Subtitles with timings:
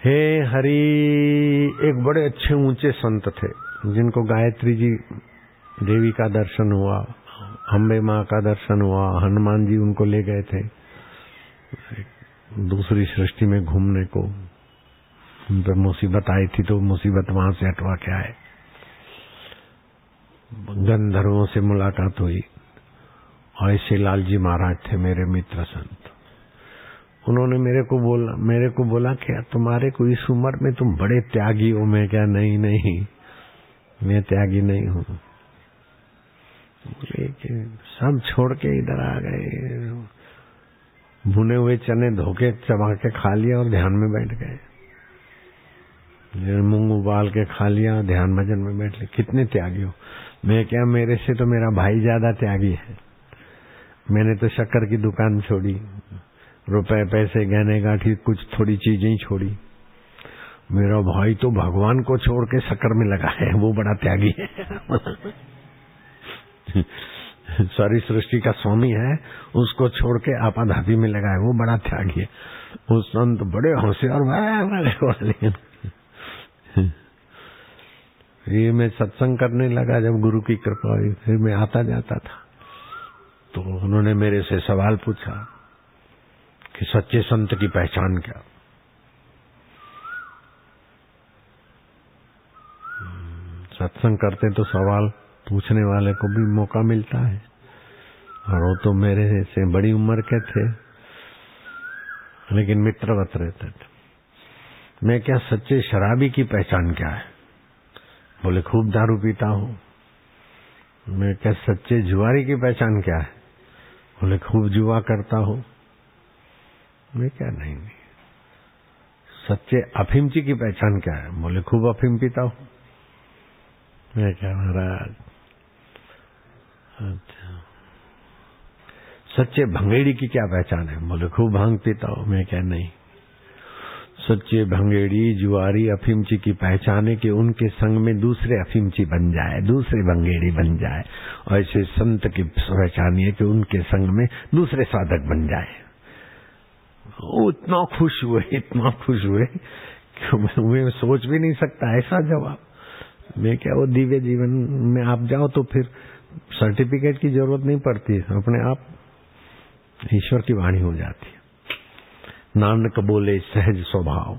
[0.00, 0.72] हे हरि,
[1.84, 3.48] एक बड़े अच्छे ऊँचे संत थे,
[3.94, 4.90] जिनको गायत्री जी,
[5.82, 6.98] देवी का दर्शन हुआ,
[7.72, 10.62] अम्बे माँ का दर्शन हुआ, हनुमान जी उनको ले गए थे,
[12.68, 14.22] दूसरी सृष्टि में घूमने को।
[15.50, 18.34] उन पर मुसीबत आई थी तो मुसीबत वहाँ से हटवा के आए।
[20.86, 22.40] गंधर्वों से मुलाकात हुई,
[23.56, 26.07] और ऐसे लाल जी महाराज थे मेरे मित्र संत।
[27.28, 31.20] उन्होंने मेरे को बोला, मेरे को बोला क्या तुम्हारे को इस उम्र में तुम बड़े
[31.32, 32.94] त्यागी हो। मैं क्या, नहीं नहीं,
[34.00, 35.04] मैं त्यागी नहीं हूँ।
[37.90, 39.42] सब छोड़ के इधर आ गए।
[41.24, 44.56] भुने हुए चने धोके चबा के खा लिया और ध्यान में बैठ गए।
[46.62, 49.92] मूंग उबाल के खा लिया, ध्यान भजन में बैठ लिया। कितने त्यागी हो।
[50.46, 52.96] मैं क्या, मेरे से तो मेरा भाई ज़्यादा त्यागी है।
[54.10, 55.74] मैंने तो शक्कर की दुकान छोड़ी।
[56.68, 59.58] रुपए, पैसे, गहने, गाठी, कुछ थोड़ी चीज़ें ही छोड़ी।
[60.72, 64.46] मेरा भाई तो भगवान को छोड़ के शक्कर में लगा है, वो बड़ा त्यागी है।
[67.66, 69.18] सारी सृष्टि का स्वामी है,
[69.56, 72.28] उसको छोड़ के आपाधापी में लगा है, वो बड़ा त्यागी है।
[72.90, 74.20] वो संत बड़े होशियार
[78.48, 82.44] ये मैं सत्संग करने लगा जब गुरु की कृपा हुई फिर मैं आता जाता था।
[83.54, 85.57] तो उन्होंने मेरे से सवाल पूछा
[86.78, 88.42] कि सच्चे संत की पहचान क्या?
[93.72, 95.08] सत्संग करते तो सवाल
[95.48, 97.42] पूछने वाले को भी मौका मिलता है।
[98.48, 100.70] और वो तो मेरे से बड़ी उम्र के थे,
[102.56, 103.86] लेकिन मित्रवत रहते थे।
[105.04, 107.24] मैं क्या सच्चे शराबी की पहचान क्या है?
[108.42, 109.80] बोले, खूब दारू पीता हूँ।
[111.08, 113.28] मैं क्या सच्चे जुआरी की पहचान क्या है?
[114.22, 115.64] बोले, खूब जुआ करता हूँ।
[117.16, 117.74] मैं क्या नहीं?
[117.74, 117.88] नहीं
[119.48, 121.42] सच्चे अफीमची की पहचान क्या है?
[121.42, 122.52] बोले खूब अफीम पीता हूँ।
[124.16, 125.10] मैं क्या महाराज?
[127.14, 127.62] अच्छा।
[129.36, 131.08] सच्चे भंगेड़ी की क्या पहचान है?
[131.08, 132.88] बोले खूब भाँग पीता हूँ, मैं क्या नहीं?
[134.18, 139.60] सच्चे भंगेड़ी, जुआरी अफीमची की पहचान है कि उनके संग में दूसरे अफीमची बन जाए,
[139.60, 141.02] दूसरे भंगेड़ी बन जाए,
[141.48, 145.88] और ऐसे संत की पहचान है कि उनके संग में दूसरे साधक बन जाए।
[147.08, 152.58] वो इतना खुश हुए, इतना खुश हुए कि मैं सोच भी नहीं सकता ऐसा जवाब।
[153.38, 154.50] मैं क्या, वो दिव्य जीवन
[154.94, 155.88] में आप जाओ तो फिर
[156.52, 158.86] सर्टिफिकेट की ज़रूरत नहीं पड़ती, अपने आप
[160.14, 161.36] ईश्वर की वाणी हो जाती है।
[162.56, 164.38] नानक बोले सहज स्वभाव।